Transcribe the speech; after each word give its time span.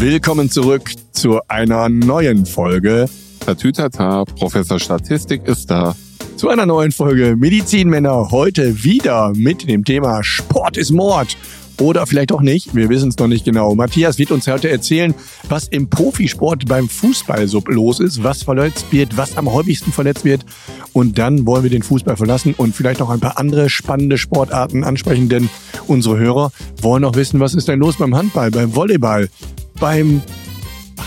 Willkommen 0.00 0.50
zurück 0.50 0.92
zu 1.12 1.40
einer 1.46 1.90
neuen 1.90 2.46
Folge. 2.46 3.04
Tatütata, 3.40 4.24
Professor 4.24 4.80
Statistik 4.80 5.46
ist 5.46 5.70
da. 5.70 5.94
Zu 6.36 6.48
einer 6.48 6.64
neuen 6.64 6.90
Folge 6.90 7.36
Medizinmänner. 7.36 8.30
Heute 8.30 8.82
wieder 8.82 9.34
mit 9.36 9.68
dem 9.68 9.84
Thema 9.84 10.24
Sport 10.24 10.78
ist 10.78 10.90
Mord. 10.90 11.36
Oder 11.78 12.06
vielleicht 12.06 12.32
auch 12.32 12.40
nicht, 12.40 12.74
wir 12.74 12.88
wissen 12.88 13.10
es 13.10 13.18
noch 13.18 13.26
nicht 13.26 13.44
genau. 13.44 13.74
Matthias 13.74 14.16
wird 14.16 14.30
uns 14.30 14.46
heute 14.46 14.70
erzählen, 14.70 15.14
was 15.50 15.68
im 15.68 15.90
Profisport 15.90 16.64
beim 16.66 16.88
Fußball 16.88 17.46
so 17.46 17.62
los 17.66 18.00
ist, 18.00 18.22
was 18.22 18.42
verletzt 18.42 18.86
wird, 18.92 19.18
was 19.18 19.36
am 19.36 19.52
häufigsten 19.52 19.92
verletzt 19.92 20.24
wird. 20.24 20.46
Und 20.94 21.18
dann 21.18 21.46
wollen 21.46 21.62
wir 21.62 21.70
den 21.70 21.82
Fußball 21.82 22.16
verlassen 22.16 22.54
und 22.56 22.74
vielleicht 22.74 23.00
noch 23.00 23.10
ein 23.10 23.20
paar 23.20 23.38
andere 23.38 23.68
spannende 23.68 24.16
Sportarten 24.16 24.82
ansprechen, 24.82 25.28
denn 25.28 25.50
unsere 25.86 26.18
Hörer 26.18 26.52
wollen 26.80 27.02
noch 27.02 27.16
wissen, 27.16 27.38
was 27.38 27.54
ist 27.54 27.68
denn 27.68 27.80
los 27.80 27.96
beim 27.98 28.16
Handball, 28.16 28.50
beim 28.50 28.74
Volleyball, 28.74 29.28
beim 29.80 30.20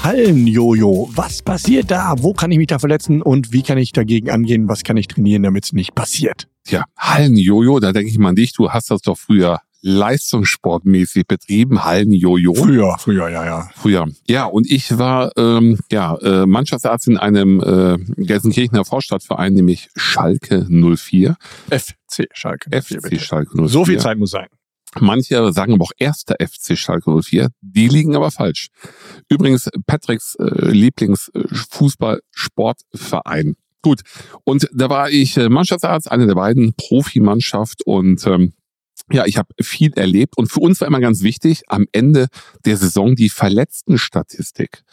Hallenjojo. 0.03 1.09
Was 1.13 1.43
passiert 1.43 1.91
da? 1.91 2.15
Wo 2.17 2.33
kann 2.33 2.51
ich 2.51 2.57
mich 2.57 2.67
da 2.67 2.79
verletzen 2.79 3.21
und 3.21 3.53
wie 3.53 3.61
kann 3.61 3.77
ich 3.77 3.91
dagegen 3.91 4.31
angehen? 4.31 4.67
Was 4.67 4.83
kann 4.83 4.97
ich 4.97 5.07
trainieren, 5.07 5.43
damit 5.43 5.65
es 5.65 5.73
nicht 5.73 5.93
passiert? 5.93 6.47
Tja, 6.65 6.85
Hallenjojo, 6.97 7.79
da 7.79 7.93
denke 7.93 8.09
ich 8.09 8.17
mal 8.17 8.29
an 8.29 8.35
dich. 8.35 8.53
Du 8.53 8.71
hast 8.71 8.89
das 8.89 9.01
doch 9.01 9.17
früher 9.17 9.59
leistungssportmäßig 9.81 11.27
betrieben, 11.27 11.83
Hallenjojo. 11.83 12.53
Früher, 12.55 12.97
früher, 12.97 13.29
ja, 13.29 13.45
ja. 13.45 13.69
Früher. 13.75 14.07
Ja, 14.27 14.45
und 14.45 14.69
ich 14.69 14.97
war 14.97 15.31
ähm, 15.37 15.77
ja 15.91 16.15
äh, 16.15 16.45
Mannschaftsarzt 16.45 17.07
in 17.07 17.17
einem 17.17 17.59
äh, 17.59 17.97
Gelsenkirchener 18.17 18.85
Vorstadtverein, 18.85 19.53
nämlich 19.53 19.89
Schalke 19.95 20.65
04. 20.69 21.35
FC 21.69 22.27
Schalke 22.33 22.69
04. 22.71 23.01
FC 23.01 23.21
Schalke 23.21 23.55
04. 23.55 23.67
So 23.67 23.85
viel 23.85 23.99
Zeit 23.99 24.17
muss 24.17 24.31
sein. 24.31 24.47
Manche 24.99 25.53
sagen 25.53 25.73
aber 25.73 25.85
auch 25.85 25.93
erster 25.97 26.35
FC 26.39 26.77
Schalke 26.77 27.19
04. 27.21 27.49
Die 27.61 27.87
liegen 27.87 28.15
aber 28.15 28.29
falsch. 28.31 28.69
Übrigens 29.29 29.69
Patricks 29.85 30.35
äh, 30.35 30.71
Lieblingsfußball-Sportverein. 30.71 33.55
Gut, 33.81 34.01
und 34.45 34.69
da 34.73 34.89
war 34.89 35.09
ich 35.09 35.35
äh, 35.37 35.49
Mannschaftsarzt, 35.49 36.09
eine 36.09 36.25
der 36.25 36.35
beiden 36.35 36.73
Profimannschaft 36.75 37.85
und 37.85 38.25
ähm, 38.25 38.53
ja, 39.11 39.25
ich 39.25 39.37
habe 39.37 39.49
viel 39.61 39.91
erlebt 39.95 40.37
und 40.37 40.51
für 40.51 40.61
uns 40.61 40.79
war 40.79 40.87
immer 40.87 41.01
ganz 41.01 41.23
wichtig, 41.23 41.63
am 41.67 41.85
Ende 41.91 42.27
der 42.65 42.77
Saison 42.77 43.15
die 43.15 43.29
Verletztenstatistik. 43.29 44.83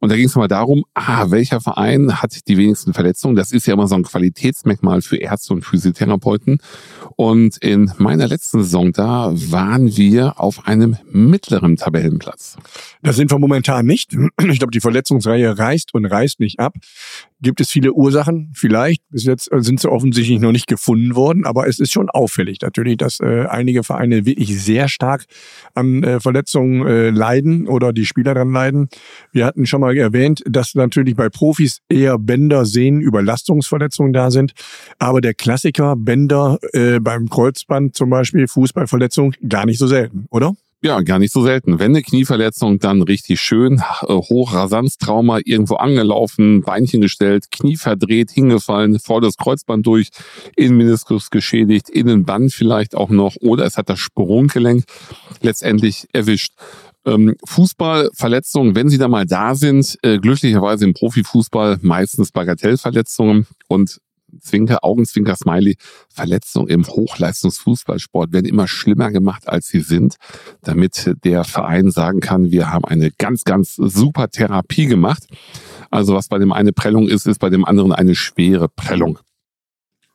Und 0.00 0.10
da 0.10 0.16
ging 0.16 0.26
es 0.26 0.36
mal 0.36 0.48
darum, 0.48 0.84
ah, 0.94 1.30
welcher 1.30 1.60
Verein 1.60 2.22
hat 2.22 2.46
die 2.46 2.56
wenigsten 2.56 2.94
Verletzungen? 2.94 3.34
Das 3.34 3.50
ist 3.50 3.66
ja 3.66 3.74
immer 3.74 3.88
so 3.88 3.96
ein 3.96 4.04
Qualitätsmerkmal 4.04 5.02
für 5.02 5.16
Ärzte 5.16 5.54
und 5.54 5.64
Physiotherapeuten. 5.64 6.58
Und 7.20 7.56
in 7.56 7.90
meiner 7.98 8.28
letzten 8.28 8.62
Saison, 8.62 8.92
da 8.92 9.32
waren 9.32 9.96
wir 9.96 10.38
auf 10.38 10.68
einem 10.68 10.98
mittleren 11.10 11.74
Tabellenplatz. 11.74 12.56
Das 13.02 13.16
sind 13.16 13.32
wir 13.32 13.40
momentan 13.40 13.86
nicht. 13.86 14.16
Ich 14.48 14.58
glaube, 14.60 14.70
die 14.70 14.80
Verletzungsreihe 14.80 15.58
reißt 15.58 15.94
und 15.94 16.06
reißt 16.06 16.38
nicht 16.38 16.60
ab. 16.60 16.74
Gibt 17.40 17.60
es 17.60 17.70
viele 17.70 17.92
Ursachen? 17.92 18.50
Vielleicht. 18.54 19.02
Bis 19.10 19.24
jetzt 19.24 19.48
sind 19.52 19.80
sie 19.80 19.90
offensichtlich 19.90 20.40
noch 20.40 20.50
nicht 20.50 20.66
gefunden 20.66 21.14
worden, 21.14 21.44
aber 21.46 21.68
es 21.68 21.78
ist 21.78 21.92
schon 21.92 22.10
auffällig 22.10 22.58
natürlich, 22.62 22.96
dass 22.96 23.20
äh, 23.20 23.46
einige 23.48 23.84
Vereine 23.84 24.26
wirklich 24.26 24.60
sehr 24.60 24.88
stark 24.88 25.24
an 25.74 26.02
äh, 26.02 26.18
Verletzungen 26.18 26.84
äh, 26.86 27.10
leiden 27.10 27.68
oder 27.68 27.92
die 27.92 28.06
Spieler 28.06 28.34
dann 28.34 28.52
leiden. 28.52 28.88
Wir 29.30 29.46
hatten 29.46 29.66
schon 29.66 29.82
mal 29.82 29.96
erwähnt, 29.96 30.42
dass 30.46 30.74
natürlich 30.74 31.14
bei 31.14 31.28
Profis 31.28 31.80
eher 31.88 32.18
Bänder, 32.18 32.64
Sehnen, 32.64 33.00
Überlastungsverletzungen 33.00 34.12
da 34.12 34.32
sind. 34.32 34.52
Aber 34.98 35.20
der 35.20 35.34
Klassiker 35.34 35.94
Bänder 35.96 36.58
äh, 36.72 36.98
beim 36.98 37.28
Kreuzband 37.28 37.94
zum 37.94 38.10
Beispiel, 38.10 38.48
Fußballverletzung, 38.48 39.34
gar 39.48 39.64
nicht 39.64 39.78
so 39.78 39.86
selten, 39.86 40.26
oder? 40.30 40.54
Ja, 40.80 41.00
gar 41.00 41.18
nicht 41.18 41.32
so 41.32 41.42
selten. 41.42 41.80
Wenn 41.80 41.90
eine 41.90 42.02
Knieverletzung, 42.02 42.78
dann 42.78 43.02
richtig 43.02 43.40
schön, 43.40 43.82
äh, 44.02 44.06
Hochrasanztrauma, 44.06 45.40
irgendwo 45.44 45.74
angelaufen, 45.74 46.60
Beinchen 46.60 47.00
gestellt, 47.00 47.50
Knie 47.50 47.76
verdreht, 47.76 48.30
hingefallen, 48.30 49.00
vor 49.00 49.20
das 49.20 49.36
Kreuzband 49.36 49.84
durch, 49.84 50.10
Innenmeniskus 50.54 51.30
geschädigt, 51.30 51.90
Innenband 51.90 52.52
vielleicht 52.52 52.94
auch 52.94 53.10
noch, 53.10 53.34
oder 53.40 53.64
es 53.66 53.76
hat 53.76 53.88
das 53.88 53.98
Sprunggelenk 53.98 54.84
letztendlich 55.42 56.06
erwischt. 56.12 56.52
Ähm, 57.04 57.34
Fußballverletzungen, 57.44 58.76
wenn 58.76 58.88
sie 58.88 58.98
da 58.98 59.08
mal 59.08 59.26
da 59.26 59.56
sind, 59.56 59.98
äh, 60.02 60.18
glücklicherweise 60.18 60.84
im 60.84 60.94
Profifußball 60.94 61.78
meistens 61.82 62.30
Bagatellverletzungen 62.30 63.48
und 63.66 63.98
Zwinker, 64.40 64.84
Augenzwinker, 64.84 65.36
Smiley, 65.36 65.76
Verletzungen 66.08 66.68
im 66.68 66.86
Hochleistungsfußballsport 66.86 68.32
werden 68.32 68.46
immer 68.46 68.68
schlimmer 68.68 69.10
gemacht, 69.10 69.48
als 69.48 69.68
sie 69.68 69.80
sind, 69.80 70.16
damit 70.62 71.14
der 71.24 71.44
Verein 71.44 71.90
sagen 71.90 72.20
kann, 72.20 72.50
wir 72.50 72.72
haben 72.72 72.84
eine 72.84 73.10
ganz, 73.10 73.44
ganz 73.44 73.74
super 73.76 74.28
Therapie 74.28 74.86
gemacht. 74.86 75.26
Also 75.90 76.14
was 76.14 76.28
bei 76.28 76.38
dem 76.38 76.52
eine 76.52 76.72
Prellung 76.72 77.08
ist, 77.08 77.26
ist 77.26 77.38
bei 77.38 77.50
dem 77.50 77.64
anderen 77.64 77.92
eine 77.92 78.14
schwere 78.14 78.68
Prellung. 78.68 79.18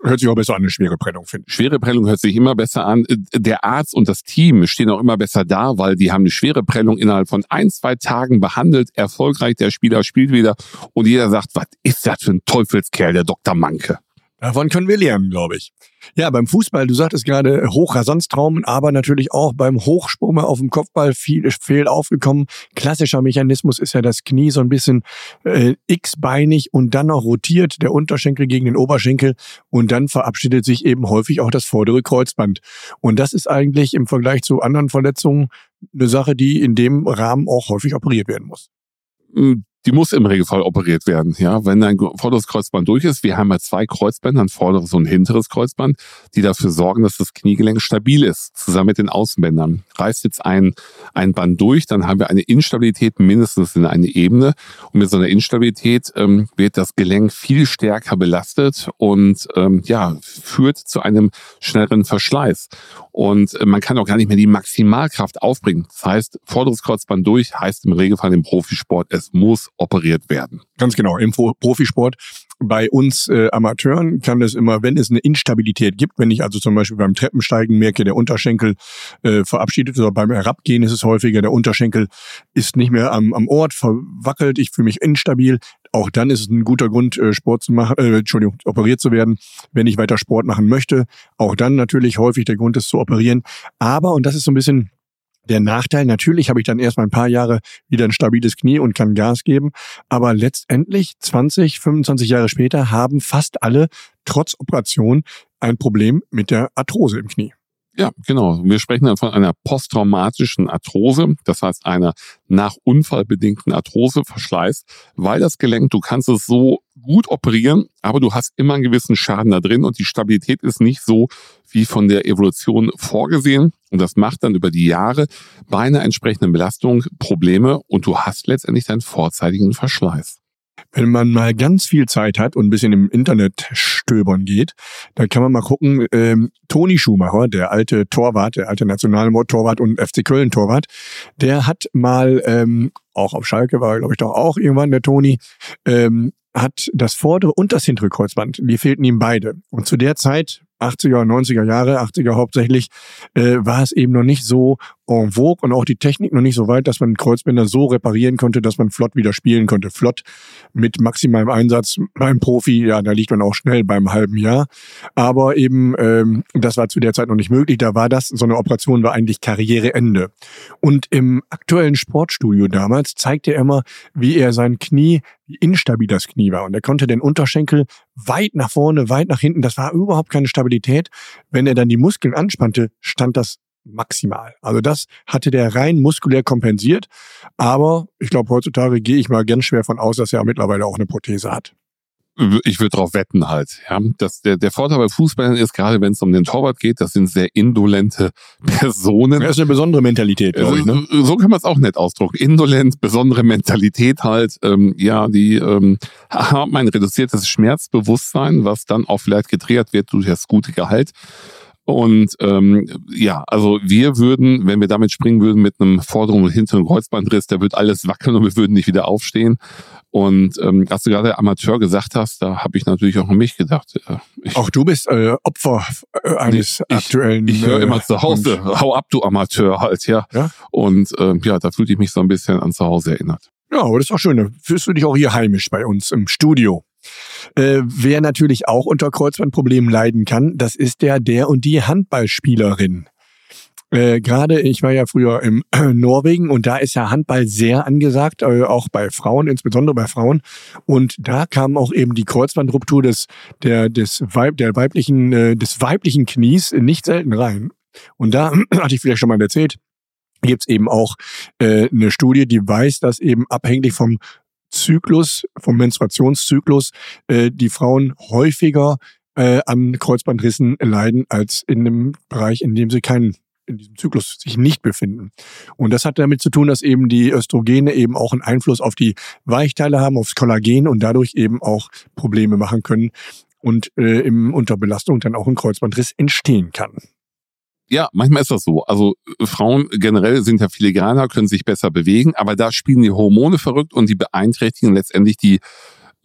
Hört 0.06 0.20
sich 0.20 0.28
auch 0.28 0.36
besser 0.36 0.56
an, 0.56 0.64
eine 0.64 0.70
schwere 0.70 0.98
Prellung, 0.98 1.26
finde 1.26 1.46
ich. 1.48 1.54
Schwere 1.54 1.80
Prellung 1.80 2.08
hört 2.08 2.20
sich 2.20 2.36
immer 2.36 2.56
besser 2.56 2.86
an. 2.86 3.06
Der 3.34 3.64
Arzt 3.64 3.94
und 3.94 4.10
das 4.10 4.24
Team 4.24 4.68
stehen 4.68 4.90
auch 4.90 5.00
immer 5.00 5.18
besser 5.18 5.46
da, 5.46 5.78
weil 5.78 5.96
die 5.96 6.12
haben 6.12 6.24
eine 6.24 6.32
schwere 6.32 6.64
Prellung 6.64 6.98
innerhalb 6.98 7.30
von 7.30 7.44
ein, 7.50 7.70
zwei 7.70 7.96
Tagen 7.96 8.42
behandelt, 8.42 8.90
erfolgreich. 8.96 9.56
Der 9.56 9.72
Spieler 9.72 10.04
spielt 10.04 10.32
wieder 10.32 10.56
und 10.94 11.08
jeder 11.08 11.30
sagt, 11.30 11.50
was 11.54 11.68
ist 11.84 12.06
das 12.06 12.18
für 12.22 12.32
ein 12.32 12.42
Teufelskerl, 12.46 13.14
der 13.14 13.24
Dr. 13.24 13.56
Manke. 13.56 14.00
Davon 14.44 14.68
können 14.68 14.90
wir 14.90 14.98
lernen, 14.98 15.30
glaube 15.30 15.56
ich. 15.56 15.72
Ja, 16.16 16.30
beim 16.30 16.48
Fußball, 16.48 16.86
du 16.86 16.94
sagtest 16.94 17.24
gerade 17.24 17.66
Hochrasanztraumen, 17.70 18.66
aber 18.66 18.92
natürlich 18.92 19.32
auch 19.32 19.54
beim 19.56 19.80
Hochsprung 19.80 20.38
auf 20.38 20.60
dem 20.60 20.70
Kopfball 20.70 21.14
viel 21.14 21.50
fehlt 21.50 21.88
aufgekommen. 21.88 22.48
Klassischer 22.76 23.22
Mechanismus 23.22 23.80
ist 23.80 23.94
ja 23.94 24.02
das 24.02 24.26
Knie 24.26 24.52
so 24.52 24.60
ein 24.60 24.68
bisschen 24.68 25.04
äh, 25.46 25.76
x-beinig 25.88 26.74
und 26.74 26.94
dann 26.94 27.08
noch 27.08 27.24
rotiert, 27.24 27.82
der 27.82 27.94
Unterschenkel 27.94 28.48
gegen 28.48 28.66
den 28.66 28.76
Oberschenkel 28.76 29.36
und 29.70 29.94
dann 29.94 30.10
verabschiedet 30.10 30.66
sich 30.66 30.84
eben 30.84 31.08
häufig 31.08 31.40
auch 31.40 31.50
das 31.50 31.64
vordere 31.64 32.02
Kreuzband. 32.02 32.60
Und 33.00 33.20
das 33.20 33.32
ist 33.32 33.50
eigentlich 33.50 33.94
im 33.94 34.08
Vergleich 34.08 34.42
zu 34.42 34.60
anderen 34.60 34.90
Verletzungen 34.90 35.48
eine 35.94 36.10
Sache, 36.10 36.36
die 36.36 36.62
in 36.62 36.76
dem 36.76 37.08
Rahmen 37.08 37.48
auch 37.48 37.70
häufig 37.70 37.96
operiert 37.96 38.28
werden 38.28 38.50
muss. 38.50 38.70
Die 39.86 39.92
muss 39.92 40.14
im 40.14 40.26
Regelfall 40.26 40.62
operiert 40.62 41.08
werden. 41.08 41.36
Ja, 41.38 41.66
wenn 41.66 41.82
dein 41.82 41.98
vorderes 41.98 42.48
Kreuzband 42.48 42.88
durch 42.88 43.04
ist, 43.04 43.24
wir 43.24 43.36
haben 43.36 43.52
ja 43.52 43.60
zwei 43.60 43.86
Kreuzbänder, 43.86 44.42
ein 44.42 44.50
vorderes 44.50 44.94
und 44.94 45.04
ein 45.04 45.10
hinteres 45.10 45.50
Kreuzband, 45.50 45.98
die 46.36 46.42
dafür 46.42 46.70
sorgen, 46.70 47.04
dass 47.04 47.18
das 47.18 47.34
Kniegelenk 47.34 47.82
stabil 47.82 48.24
ist, 48.24 48.56
zusammen 48.56 48.88
mit 48.88 48.98
den 48.98 49.10
Außenbändern. 49.10 49.84
Reißt 49.96 50.24
jetzt 50.24 50.46
ein, 50.46 50.74
ein 51.14 51.34
Band 51.34 51.60
durch, 51.60 51.86
dann 51.86 52.08
haben 52.08 52.20
wir 52.20 52.30
eine 52.30 52.42
Instabilität 52.42 53.20
mindestens 53.20 53.76
in 53.76 53.86
eine 53.86 54.08
Ebene. 54.08 54.54
Und 54.94 55.00
mit 55.02 55.10
so 55.10 55.18
einer 55.18 55.28
Instabilität 55.28 56.14
ähm, 56.16 56.48
wird 56.56 56.78
das 56.78 56.96
Gelenk 56.96 57.34
viel 57.34 57.66
stärker 57.66 58.16
belastet 58.16 58.90
und 58.98 59.48
ähm, 59.56 59.82
ja, 59.86 60.18
führt 60.22 60.78
zu 60.78 61.02
einem 61.02 61.32
schnelleren 61.60 62.06
Verschleiß. 62.06 62.70
Und 63.12 63.54
äh, 63.56 63.66
man 63.66 63.82
kann 63.82 63.98
auch 63.98 64.06
gar 64.06 64.18
nicht 64.18 64.28
mehr 64.28 64.38
die 64.38 64.48
Maximalkraft 64.48 65.42
aufbringen. 65.42 65.86
Das 65.90 66.06
heißt, 66.06 66.40
vorderes 66.46 66.82
Kreuzband 66.82 67.28
durch 67.28 67.54
heißt 67.54 67.86
im 67.86 67.94
Regelfall 67.94 68.34
im 68.34 68.44
Profisport, 68.44 69.08
es 69.10 69.34
muss 69.34 69.70
operiert 69.78 70.30
werden. 70.30 70.62
Ganz 70.78 70.96
genau, 70.96 71.18
im 71.18 71.32
Profisport. 71.32 72.16
Bei 72.60 72.90
uns 72.90 73.28
äh, 73.28 73.50
Amateuren 73.52 74.22
kann 74.22 74.42
es 74.42 74.56
immer, 74.56 74.84
wenn 74.84 74.98
es 74.98 75.10
eine 75.10 75.20
Instabilität 75.20 75.98
gibt, 75.98 76.14
wenn 76.18 76.32
ich 76.32 76.44
also 76.44 76.60
zum 76.60 76.76
Beispiel 76.76 76.98
beim 76.98 77.14
Treppensteigen 77.14 77.78
merke, 77.78 78.04
der 78.04 78.16
Unterschenkel 78.16 78.76
äh, 79.24 79.44
verabschiedet 79.44 79.98
oder 79.98 80.12
beim 80.12 80.32
Herabgehen 80.32 80.84
ist 80.84 80.92
es 80.92 81.04
häufiger, 81.04 81.42
der 81.42 81.52
Unterschenkel 81.52 82.08
ist 82.54 82.78
nicht 82.78 82.92
mehr 82.92 83.12
am, 83.12 83.34
am 83.34 83.48
Ort, 83.48 83.74
verwackelt, 83.74 84.60
ich 84.60 84.72
fühle 84.72 84.86
mich 84.86 85.02
instabil. 85.02 85.60
Auch 85.92 86.10
dann 86.10 86.30
ist 86.30 86.42
es 86.42 86.50
ein 86.50 86.64
guter 86.64 86.90
Grund, 86.90 87.18
äh, 87.18 87.34
Sport 87.34 87.64
zu 87.64 87.74
machen, 87.74 87.96
äh, 87.98 88.18
Entschuldigung, 88.20 88.58
operiert 88.66 89.00
zu 89.00 89.12
werden, 89.12 89.38
wenn 89.74 89.88
ich 89.88 89.98
weiter 89.98 90.18
Sport 90.18 90.46
machen 90.46 90.68
möchte. 90.68 91.06
Auch 91.38 91.56
dann 91.56 91.76
natürlich 91.76 92.18
häufig 92.18 92.46
der 92.46 92.56
Grund 92.56 92.78
ist 92.78 92.88
zu 92.88 93.00
operieren. 93.00 93.44
Aber, 93.80 94.14
und 94.14 94.26
das 94.26 94.36
ist 94.36 94.46
so 94.46 94.52
ein 94.52 94.56
bisschen 94.56 94.90
der 95.50 95.60
Nachteil, 95.60 96.06
natürlich 96.06 96.50
habe 96.50 96.60
ich 96.60 96.66
dann 96.66 96.80
erstmal 96.80 97.08
ein 97.08 97.12
paar 97.12 97.28
Jahre 97.28 97.60
wieder 97.88 98.06
ein 98.06 98.12
stabiles 98.12 98.56
Knie 98.56 98.80
und 98.80 98.96
kann 98.96 99.14
Gas 99.14 99.44
geben, 99.44 99.72
aber 100.10 100.34
letztendlich 100.34 101.14
20, 101.20 101.80
25 101.80 102.30
Jahre 102.30 102.50
später 102.50 102.92
haben 102.92 103.22
fast 103.22 103.62
alle 103.62 103.88
trotz 104.26 104.56
Operation 104.60 105.24
ein 105.60 105.78
Problem 105.78 106.24
mit 106.32 106.52
der 106.52 106.70
Arthrose 106.76 107.20
im 107.20 107.28
Knie. 107.28 107.54
Ja, 107.96 108.10
genau. 108.26 108.64
Wir 108.64 108.80
sprechen 108.80 109.06
dann 109.06 109.18
von 109.18 109.30
einer 109.30 109.54
posttraumatischen 109.64 110.68
Arthrose, 110.68 111.36
das 111.46 111.62
heißt 111.62 111.86
einer 111.86 112.14
nach 112.48 112.76
Unfall 112.84 113.24
bedingten 113.24 113.72
Arthroseverschleiß, 113.72 114.84
weil 115.16 115.40
das 115.40 115.60
Gelenk, 115.60 115.92
du 115.92 116.00
kannst 116.00 116.28
es 116.28 116.48
so 116.48 116.80
gut 117.00 117.28
operieren, 117.30 117.86
aber 118.02 118.20
du 118.20 118.34
hast 118.34 118.54
immer 118.56 118.74
einen 118.74 118.84
gewissen 118.84 119.16
Schaden 119.16 119.52
da 119.52 119.60
drin 119.60 119.84
und 119.84 120.00
die 120.00 120.06
Stabilität 120.06 120.64
ist 120.64 120.82
nicht 120.82 121.02
so 121.02 121.28
wie 121.70 121.86
von 121.86 122.08
der 122.08 122.26
Evolution 122.26 122.92
vorgesehen. 122.96 123.74
Und 123.92 124.02
das 124.02 124.16
macht 124.16 124.44
dann 124.44 124.56
über 124.56 124.72
die 124.72 124.86
Jahre 124.86 125.28
bei 125.70 125.80
einer 125.80 126.02
entsprechenden 126.02 126.52
Belastung 126.52 127.04
Probleme 127.20 127.80
und 127.88 128.08
du 128.08 128.18
hast 128.18 128.48
letztendlich 128.48 128.86
deinen 128.86 129.02
vorzeitigen 129.02 129.74
Verschleiß. 129.74 130.43
Wenn 130.94 131.10
man 131.10 131.32
mal 131.32 131.54
ganz 131.54 131.86
viel 131.86 132.06
Zeit 132.06 132.40
hat 132.40 132.56
und 132.56 132.68
ein 132.68 132.70
bisschen 132.70 132.94
im 132.94 133.10
Internet 133.10 133.68
stöbern 133.74 134.46
geht, 134.46 134.74
dann 135.16 135.28
kann 135.28 135.42
man 135.42 135.52
mal 135.52 135.62
gucken, 135.62 136.06
ähm, 136.12 136.52
Toni 136.68 136.98
Schumacher, 136.98 137.48
der 137.48 137.72
alte 137.72 138.08
Torwart, 138.08 138.56
der 138.56 138.70
alte 138.70 138.86
Nationaltorwart 138.86 139.82
und 139.82 140.00
FC 140.00 140.24
Köln 140.24 140.52
Torwart, 140.52 140.86
der 141.38 141.68
hat 141.68 141.86
mal, 141.94 142.42
ähm, 142.46 142.92
auch 143.14 143.34
auf 143.34 143.46
Schalke 143.46 143.82
war, 143.82 144.00
glaube 144.00 144.14
ich, 144.14 144.18
doch 144.18 144.32
auch 144.32 144.58
irgendwann 144.58 144.92
der 144.92 145.02
Toni, 145.02 145.40
ähm, 145.86 146.32
hat 146.56 146.90
das 146.94 147.16
vordere 147.16 147.54
und 147.54 147.74
das 147.74 147.86
hintere 147.86 148.10
Kreuzband, 148.10 148.60
die 148.62 148.78
fehlten 148.78 149.04
ihm 149.04 149.18
beide. 149.18 149.56
Und 149.72 149.88
zu 149.88 149.98
der 149.98 150.16
Zeit, 150.16 150.64
80er, 150.80 151.26
90er 151.26 151.64
Jahre, 151.64 152.02
80er 152.02 152.36
hauptsächlich, 152.36 152.90
äh, 153.34 153.58
war 153.60 153.82
es 153.82 153.92
eben 153.92 154.14
noch 154.14 154.24
nicht 154.24 154.46
so 154.46 154.78
en 155.08 155.32
vogue 155.32 155.62
und 155.62 155.74
auch 155.74 155.86
die 155.86 155.96
Technik 155.96 156.34
noch 156.34 156.42
nicht 156.42 156.56
so 156.56 156.68
weit, 156.68 156.88
dass 156.88 157.00
man 157.00 157.16
Kreuzbänder 157.16 157.66
so 157.66 157.86
reparieren 157.86 158.38
konnte, 158.38 158.62
dass 158.62 158.78
man 158.78 158.90
flott 158.90 159.16
wieder 159.16 159.34
spielen 159.34 159.66
konnte. 159.66 159.90
Flott 159.90 160.22
mit 160.74 161.02
maximalem 161.02 161.50
Einsatz 161.50 161.98
beim 162.14 162.40
Profi, 162.40 162.86
ja, 162.86 163.02
da 163.02 163.12
liegt 163.12 163.32
man 163.32 163.42
auch 163.42 163.54
schnell 163.54 163.84
beim 163.84 164.14
halben 164.14 164.38
Jahr. 164.38 164.68
Aber 165.16 165.58
eben, 165.58 165.96
ähm, 165.98 166.44
das 166.54 166.78
war 166.78 166.88
zu 166.88 167.00
der 167.00 167.14
Zeit 167.14 167.28
noch 167.28 167.36
nicht 167.36 167.50
möglich. 167.50 167.78
Da 167.78 167.96
war 167.96 168.10
das, 168.10 168.28
so 168.28 168.46
eine 168.46 168.58
Operation 168.58 169.04
war 169.04 169.14
eigentlich 169.14 169.42
Karriereende. 169.42 170.32
Und 170.80 171.08
im 171.10 171.44
aktuellen 171.50 171.96
Sportstudio 171.96 172.68
damals 172.68 173.14
zeigte 173.16 173.54
er 173.54 173.62
immer, 173.62 173.84
wie 174.14 174.38
er 174.38 174.54
sein 174.54 174.80
Knie, 174.80 175.22
wie 175.46 175.56
instabil 175.56 176.08
das 176.08 176.28
Knie 176.28 176.52
war. 176.52 176.66
Und 176.66 176.74
er 176.74 176.82
konnte 176.82 177.08
den 177.08 177.22
Unterschenkel 177.22 177.86
weit 178.16 178.56
nach 178.56 178.72
vorne, 178.72 179.10
weit 179.10 179.28
nach 179.28 179.40
hinten, 179.40 179.62
das 179.62 179.78
war 179.78 179.92
überhaupt 179.92 180.30
keine 180.30 180.48
Stabilität. 180.48 181.10
Wenn 181.52 181.68
er 181.68 181.76
dann 181.76 181.90
die 181.90 181.98
Muskeln 181.98 182.34
anspannte, 182.34 182.90
stand 183.02 183.38
das 183.38 183.58
maximal. 183.86 184.56
Also 184.62 184.82
das 184.82 185.06
hatte 185.28 185.52
der 185.52 185.76
rein 185.76 186.02
muskulär 186.02 186.44
kompensiert. 186.44 187.08
Aber 187.58 188.08
ich 188.20 188.30
glaube, 188.30 188.50
heutzutage 188.50 189.02
gehe 189.02 189.18
ich 189.18 189.30
mal 189.30 189.46
ganz 189.46 189.66
schwer 189.66 189.84
von 189.84 190.00
aus, 190.00 190.18
dass 190.18 190.34
er 190.34 190.44
mittlerweile 190.44 190.86
auch 190.86 190.96
eine 190.96 191.06
Prothese 191.06 191.52
hat. 191.52 191.74
Ich 192.66 192.80
würde 192.80 192.90
darauf 192.90 193.14
wetten 193.14 193.48
halt. 193.48 193.80
Ja, 193.88 194.00
das, 194.18 194.42
der, 194.42 194.58
der 194.58 194.72
Vorteil 194.72 194.98
bei 194.98 195.08
Fußballern 195.08 195.56
ist, 195.56 195.72
gerade 195.72 196.02
wenn 196.02 196.14
es 196.14 196.22
um 196.24 196.32
den 196.32 196.44
Torwart 196.44 196.80
geht, 196.80 197.00
das 197.00 197.12
sind 197.12 197.28
sehr 197.28 197.48
indolente 197.54 198.32
Personen. 198.66 199.40
Das 199.40 199.52
ist 199.52 199.60
eine 199.60 199.68
besondere 199.68 200.02
Mentalität, 200.02 200.56
glaube 200.56 200.80
ich. 200.80 200.86
Ne? 200.86 201.06
So 201.12 201.36
kann 201.36 201.52
man 201.52 201.58
es 201.58 201.64
auch 201.64 201.78
nett 201.78 201.96
ausdrücken. 201.96 202.38
Indolent, 202.38 203.00
besondere 203.00 203.44
Mentalität 203.44 204.24
halt. 204.24 204.58
Ähm, 204.64 204.96
ja, 204.98 205.28
die 205.28 205.58
ähm, 205.58 206.00
haben 206.32 206.76
ein 206.76 206.88
reduziertes 206.88 207.48
Schmerzbewusstsein, 207.48 208.66
was 208.66 208.86
dann 208.86 209.06
auch 209.06 209.20
vielleicht 209.20 209.50
getriggert 209.50 209.94
wird 209.94 210.12
durch 210.12 210.26
das 210.26 210.48
gute 210.48 210.72
Gehalt. 210.72 211.12
Und 211.86 212.36
ähm, 212.40 212.88
ja, 213.14 213.44
also 213.48 213.80
wir 213.84 214.18
würden, 214.18 214.66
wenn 214.66 214.80
wir 214.80 214.88
damit 214.88 215.12
springen 215.12 215.42
würden 215.42 215.62
mit 215.62 215.76
einem 215.80 216.00
vorderen 216.00 216.44
und 216.44 216.52
hinteren 216.52 216.86
Kreuzbandriss, 216.86 217.48
da 217.48 217.60
wird 217.60 217.76
alles 217.76 218.08
wackeln 218.08 218.38
und 218.38 218.44
wir 218.44 218.56
würden 218.56 218.74
nicht 218.74 218.88
wieder 218.88 219.08
aufstehen. 219.08 219.58
Und 220.10 220.58
ähm, 220.62 220.86
als 220.90 221.04
du 221.04 221.10
gerade 221.10 221.38
Amateur 221.38 221.80
gesagt 221.80 222.16
hast, 222.16 222.42
da 222.42 222.64
habe 222.64 222.78
ich 222.78 222.86
natürlich 222.86 223.18
auch 223.18 223.28
an 223.28 223.36
mich 223.36 223.58
gedacht. 223.58 224.00
Ich, 224.44 224.56
auch 224.56 224.70
du 224.70 224.86
bist 224.86 225.08
äh, 225.08 225.36
Opfer 225.44 225.86
äh, 226.24 226.36
eines 226.36 226.82
ich, 226.88 226.96
aktuellen. 226.96 227.48
Ich, 227.48 227.62
ich 227.62 227.66
höre 227.66 227.82
immer 227.82 228.02
zu 228.02 228.22
Hause, 228.22 228.64
hau 228.64 228.96
ab, 228.96 229.08
du 229.10 229.24
Amateur 229.24 229.80
halt, 229.80 230.06
ja. 230.08 230.26
ja? 230.32 230.52
Und 230.72 231.12
ähm, 231.18 231.42
ja, 231.44 231.60
da 231.60 231.72
fühlte 231.72 231.92
ich 231.94 231.98
mich 231.98 232.12
so 232.12 232.22
ein 232.22 232.28
bisschen 232.28 232.60
an 232.60 232.72
zu 232.72 232.86
Hause 232.86 233.14
erinnert. 233.14 233.50
Ja, 233.72 233.82
aber 233.82 233.98
das 233.98 234.06
ist 234.06 234.12
auch 234.12 234.20
schön. 234.20 234.38
Da 234.38 234.48
fühlst 234.62 234.88
du 234.88 234.94
dich 234.94 235.04
auch 235.04 235.18
hier 235.18 235.34
heimisch 235.34 235.70
bei 235.70 235.86
uns 235.86 236.12
im 236.12 236.28
Studio. 236.28 236.86
Äh, 237.56 237.82
wer 237.84 238.22
natürlich 238.22 238.68
auch 238.68 238.86
unter 238.86 239.12
Kreuzbandproblemen 239.12 239.90
leiden 239.90 240.26
kann, 240.26 240.58
das 240.58 240.76
ist 240.76 241.02
der, 241.02 241.20
der 241.20 241.50
und 241.50 241.66
die 241.66 241.82
Handballspielerin. 241.82 243.08
Äh, 243.94 244.22
Gerade 244.22 244.60
ich 244.60 244.82
war 244.82 244.92
ja 244.92 245.06
früher 245.06 245.44
im 245.44 245.64
äh, 245.72 245.84
Norwegen 245.94 246.50
und 246.50 246.66
da 246.66 246.78
ist 246.78 246.96
ja 246.96 247.12
Handball 247.12 247.46
sehr 247.46 247.86
angesagt, 247.86 248.42
äh, 248.42 248.64
auch 248.64 248.88
bei 248.92 249.12
Frauen, 249.12 249.48
insbesondere 249.48 249.94
bei 249.94 250.08
Frauen. 250.08 250.42
Und 250.86 251.16
da 251.20 251.46
kam 251.46 251.78
auch 251.78 251.94
eben 251.94 252.16
die 252.16 252.26
Kreuzbandruptur 252.26 253.04
des, 253.04 253.28
der, 253.62 253.90
des, 253.90 254.24
Weib, 254.26 254.58
der 254.58 254.76
weiblichen, 254.76 255.32
äh, 255.32 255.56
des 255.56 255.80
weiblichen 255.80 256.26
Knies 256.26 256.72
nicht 256.72 257.06
selten 257.06 257.34
rein. 257.34 257.70
Und 258.18 258.34
da 258.34 258.52
hatte 258.76 258.96
ich 258.96 259.02
vielleicht 259.02 259.20
schon 259.20 259.30
mal 259.30 259.40
erzählt, 259.40 259.76
gibt 260.42 260.64
es 260.64 260.68
eben 260.68 260.90
auch 260.90 261.16
äh, 261.60 261.88
eine 261.90 262.10
Studie, 262.10 262.48
die 262.48 262.68
weiß, 262.68 263.00
dass 263.00 263.20
eben 263.20 263.46
abhängig 263.50 263.94
vom 263.94 264.18
Zyklus, 264.74 265.44
vom 265.58 265.78
Menstruationszyklus, 265.78 266.92
äh, 267.28 267.52
die 267.52 267.70
Frauen 267.70 268.14
häufiger 268.20 268.98
äh, 269.36 269.62
an 269.66 269.98
Kreuzbandrissen 270.00 270.78
leiden 270.80 271.26
als 271.30 271.64
in 271.68 271.86
dem 271.86 272.14
Bereich, 272.30 272.62
in 272.62 272.76
dem 272.76 272.90
sie 272.90 273.02
keinen 273.02 273.36
in 273.66 273.78
diesem 273.78 273.96
Zyklus 273.96 274.38
sich 274.40 274.58
nicht 274.58 274.82
befinden. 274.82 275.32
Und 275.78 275.92
das 275.94 276.04
hat 276.04 276.20
damit 276.20 276.42
zu 276.42 276.50
tun, 276.50 276.68
dass 276.68 276.82
eben 276.82 277.08
die 277.08 277.32
Östrogene 277.32 277.94
eben 277.94 278.18
auch 278.18 278.34
einen 278.34 278.42
Einfluss 278.42 278.82
auf 278.82 278.94
die 278.94 279.16
Weichteile 279.46 280.02
haben, 280.02 280.18
aufs 280.18 280.36
Kollagen 280.36 280.86
und 280.86 281.02
dadurch 281.02 281.34
eben 281.36 281.62
auch 281.62 281.90
Probleme 282.16 282.58
machen 282.58 282.84
können 282.84 283.12
und 283.60 283.92
äh, 283.98 284.20
im 284.20 284.54
Unterbelastung 284.54 285.22
dann 285.22 285.36
auch 285.36 285.48
ein 285.48 285.56
Kreuzbandriss 285.56 286.14
entstehen 286.18 286.72
kann. 286.74 286.98
Ja, 287.94 288.10
manchmal 288.12 288.42
ist 288.42 288.50
das 288.50 288.64
so. 288.64 288.82
Also 288.86 289.14
äh, 289.40 289.46
Frauen 289.46 289.88
generell 289.92 290.42
sind 290.42 290.60
ja 290.60 290.68
filigraner, 290.68 291.28
können 291.28 291.48
sich 291.48 291.64
besser 291.64 291.92
bewegen, 291.92 292.34
aber 292.36 292.56
da 292.56 292.72
spielen 292.72 293.04
die 293.04 293.12
Hormone 293.12 293.60
verrückt 293.60 293.94
und 293.94 294.10
die 294.10 294.16
beeinträchtigen 294.16 294.96
letztendlich 294.96 295.38
die 295.38 295.60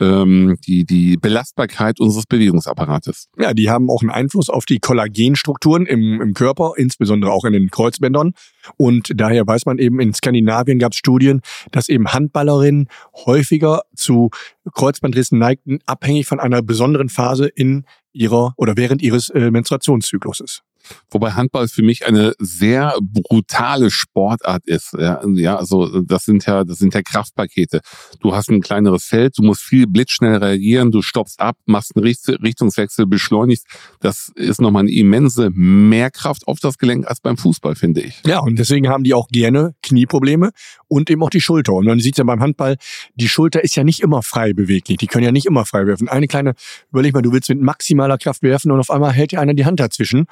ähm, 0.00 0.56
die, 0.65 0.87
die 0.87 1.17
Belastbarkeit 1.17 2.00
unseres 2.00 2.25
Bewegungsapparates. 2.25 3.29
Ja, 3.37 3.53
die 3.53 3.69
haben 3.69 3.91
auch 3.91 4.00
einen 4.00 4.11
Einfluss 4.11 4.49
auf 4.49 4.65
die 4.65 4.79
Kollagenstrukturen 4.79 5.87
im, 5.87 6.23
im 6.23 6.35
Körper, 6.35 6.75
insbesondere 6.76 7.32
auch 7.32 7.44
in 7.44 7.53
den 7.53 7.69
Kreuzbändern. 7.69 8.32
Und 8.76 9.11
daher 9.15 9.47
weiß 9.47 9.67
man 9.67 9.79
eben, 9.79 10.00
in 10.00 10.15
Skandinavien 10.15 10.79
gab 10.79 10.93
es 10.93 10.99
Studien, 10.99 11.41
dass 11.73 11.88
eben 11.88 12.12
Handballerinnen 12.12 12.88
häufiger 13.26 13.82
zu 13.94 14.31
Kreuzbandrissen 14.73 15.38
neigten, 15.38 15.81
abhängig 15.85 16.26
von 16.26 16.41
einer 16.41 16.62
besonderen 16.62 17.09
Phase 17.09 17.49
in 17.49 17.85
ihrer 18.12 18.55
oder 18.56 18.76
während 18.76 19.03
ihres 19.03 19.31
äh, 19.31 19.50
Menstruationszykluses. 19.50 20.62
Wobei 21.10 21.32
Handball 21.32 21.69
für 21.69 21.82
mich 21.82 22.06
eine 22.06 22.34
sehr 22.38 22.94
brutale 23.00 23.90
Sportart 23.90 24.66
ist. 24.66 24.94
Ja, 24.98 25.20
ja, 25.34 25.56
also 25.56 26.02
das 26.02 26.25
sind 26.25 26.46
ja, 26.46 26.64
das 26.64 26.78
sind 26.78 26.94
ja 26.94 27.02
Kraftpakete. 27.02 27.80
Du 28.20 28.34
hast 28.34 28.50
ein 28.50 28.60
kleineres 28.60 29.04
Feld, 29.04 29.38
du 29.38 29.42
musst 29.42 29.62
viel 29.62 29.86
blitzschnell 29.86 30.36
reagieren, 30.36 30.90
du 30.90 31.02
stoppst 31.02 31.40
ab, 31.40 31.56
machst 31.66 31.96
einen 31.96 32.04
Richtungswechsel, 32.04 33.06
beschleunigst. 33.06 33.66
Das 34.00 34.30
ist 34.34 34.60
nochmal 34.60 34.82
eine 34.82 34.92
immense 34.92 35.50
Mehrkraft 35.50 36.46
auf 36.46 36.60
das 36.60 36.78
Gelenk 36.78 37.06
als 37.06 37.20
beim 37.20 37.36
Fußball, 37.36 37.74
finde 37.74 38.00
ich. 38.02 38.22
Ja, 38.26 38.40
und 38.40 38.58
deswegen 38.58 38.88
haben 38.88 39.04
die 39.04 39.14
auch 39.14 39.28
gerne 39.28 39.74
Knieprobleme 39.82 40.50
und 40.88 41.10
eben 41.10 41.22
auch 41.22 41.31
die 41.31 41.40
Schulter. 41.40 41.74
Und 41.74 41.86
man 41.86 42.00
sieht 42.00 42.19
ja 42.19 42.24
beim 42.24 42.40
Handball, 42.40 42.76
die 43.14 43.28
Schulter 43.28 43.62
ist 43.62 43.76
ja 43.76 43.84
nicht 43.84 44.00
immer 44.00 44.22
frei 44.22 44.52
beweglich. 44.52 44.98
Die 44.98 45.06
können 45.06 45.24
ja 45.24 45.32
nicht 45.32 45.46
immer 45.46 45.64
frei 45.64 45.86
werfen. 45.86 46.08
Eine 46.08 46.26
kleine, 46.26 46.54
überleg 46.90 47.14
mal, 47.14 47.22
du 47.22 47.32
willst 47.32 47.48
mit 47.48 47.60
maximaler 47.60 48.19
Kraft 48.19 48.43
werfen 48.43 48.70
und 48.70 48.81
auf 48.81 48.91
einmal 48.91 49.12
hält 49.12 49.32
dir 49.32 49.41
einer 49.41 49.55
die 49.55 49.64
Hand 49.64 49.81
dazwischen. 49.81 50.26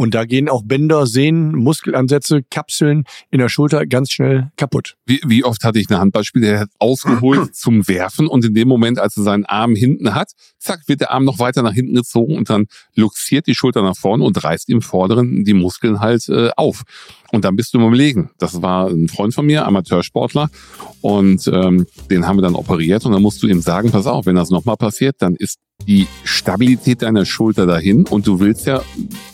Und 0.00 0.14
da 0.14 0.24
gehen 0.24 0.48
auch 0.48 0.62
Bänder, 0.64 1.06
Sehnen, 1.06 1.54
Muskelansätze, 1.54 2.42
Kapseln 2.50 3.04
in 3.30 3.38
der 3.38 3.50
Schulter 3.50 3.84
ganz 3.84 4.10
schnell 4.10 4.50
kaputt. 4.56 4.96
Wie, 5.04 5.20
wie 5.26 5.44
oft 5.44 5.62
hatte 5.62 5.78
ich 5.78 5.90
einen 5.90 6.00
Handballspieler, 6.00 6.46
der 6.46 6.60
hat 6.60 6.70
ausgeholt 6.78 7.54
zum 7.54 7.86
Werfen 7.86 8.26
und 8.26 8.42
in 8.42 8.54
dem 8.54 8.66
Moment, 8.66 8.98
als 8.98 9.18
er 9.18 9.24
seinen 9.24 9.44
Arm 9.44 9.74
hinten 9.74 10.14
hat, 10.14 10.30
zack, 10.58 10.84
wird 10.86 11.02
der 11.02 11.10
Arm 11.10 11.26
noch 11.26 11.38
weiter 11.38 11.60
nach 11.60 11.74
hinten 11.74 11.92
gezogen 11.92 12.38
und 12.38 12.48
dann 12.48 12.64
luxiert 12.94 13.46
die 13.46 13.54
Schulter 13.54 13.82
nach 13.82 13.94
vorne 13.94 14.24
und 14.24 14.42
reißt 14.42 14.70
im 14.70 14.80
Vorderen 14.80 15.44
die 15.44 15.52
Muskeln 15.52 16.00
halt 16.00 16.26
äh, 16.30 16.48
auf. 16.56 16.84
Und 17.30 17.44
dann 17.44 17.54
bist 17.54 17.74
du 17.74 17.78
im 17.78 17.86
Überlegen. 17.86 18.30
Das 18.38 18.62
war 18.62 18.88
ein 18.88 19.08
Freund 19.08 19.34
von 19.34 19.44
mir, 19.44 19.66
Amateursportler, 19.66 20.48
und 21.02 21.46
ähm, 21.46 21.86
den 22.10 22.26
haben 22.26 22.38
wir 22.38 22.42
dann 22.42 22.54
operiert 22.54 23.04
und 23.04 23.12
dann 23.12 23.20
musst 23.20 23.42
du 23.42 23.48
ihm 23.48 23.60
sagen, 23.60 23.90
pass 23.90 24.06
auf, 24.06 24.24
wenn 24.24 24.36
das 24.36 24.48
nochmal 24.48 24.78
passiert, 24.78 25.16
dann 25.18 25.34
ist 25.34 25.58
die 25.86 26.06
Stabilität 26.24 27.02
deiner 27.02 27.24
Schulter 27.24 27.66
dahin 27.66 28.06
und 28.06 28.26
du 28.26 28.40
willst 28.40 28.66
ja 28.66 28.82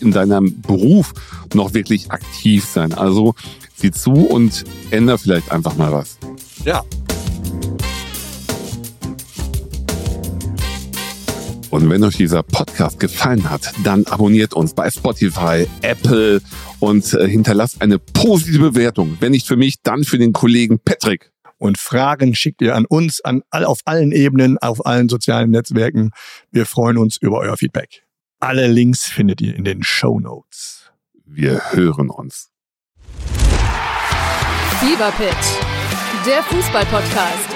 in 0.01 0.13
deinem 0.13 0.61
Beruf 0.63 1.13
noch 1.55 1.75
wirklich 1.75 2.11
aktiv 2.11 2.65
sein. 2.65 2.93
Also 2.93 3.35
sieh 3.75 3.91
zu 3.91 4.13
und 4.13 4.65
änder 4.91 5.19
vielleicht 5.19 5.53
einfach 5.53 5.77
mal 5.77 5.93
was. 5.93 6.19
Ja. 6.65 6.85
Und 11.71 11.91
wenn 11.91 12.03
euch 12.05 12.17
dieser 12.17 12.43
Podcast 12.43 13.01
gefallen 13.01 13.51
hat, 13.51 13.73
dann 13.85 14.07
abonniert 14.07 14.55
uns 14.55 14.73
bei 14.73 14.91
Spotify, 14.91 15.67
Apple 15.83 16.41
und 16.79 17.13
äh, 17.13 17.29
hinterlasst 17.29 17.83
eine 17.83 17.99
positive 17.99 18.71
Bewertung. 18.71 19.19
Wenn 19.21 19.33
nicht 19.33 19.47
für 19.47 19.57
mich, 19.57 19.83
dann 19.83 20.05
für 20.05 20.17
den 20.17 20.33
Kollegen 20.33 20.79
Patrick. 20.79 21.33
Und 21.59 21.79
Fragen 21.79 22.35
schickt 22.35 22.61
ihr 22.63 22.75
an 22.75 22.85
uns, 22.85 23.21
an 23.23 23.43
all, 23.51 23.65
auf 23.65 23.81
allen 23.85 24.13
Ebenen, 24.13 24.59
auf 24.59 24.85
allen 24.85 25.09
sozialen 25.09 25.51
Netzwerken. 25.51 26.11
Wir 26.51 26.67
freuen 26.67 26.99
uns 26.99 27.17
über 27.17 27.39
euer 27.39 27.57
Feedback. 27.57 28.07
Alle 28.41 28.67
Links 28.67 29.05
findet 29.05 29.41
ihr 29.41 29.55
in 29.55 29.65
den 29.65 29.83
Show 29.83 30.21
Notes. 30.21 30.91
Wir 31.25 31.73
hören 31.73 32.11
uns. 32.11 32.51
Fever 34.79 35.11
Pitch, 35.13 36.27
der 36.27 36.43
Fußballpodcast. 36.43 37.56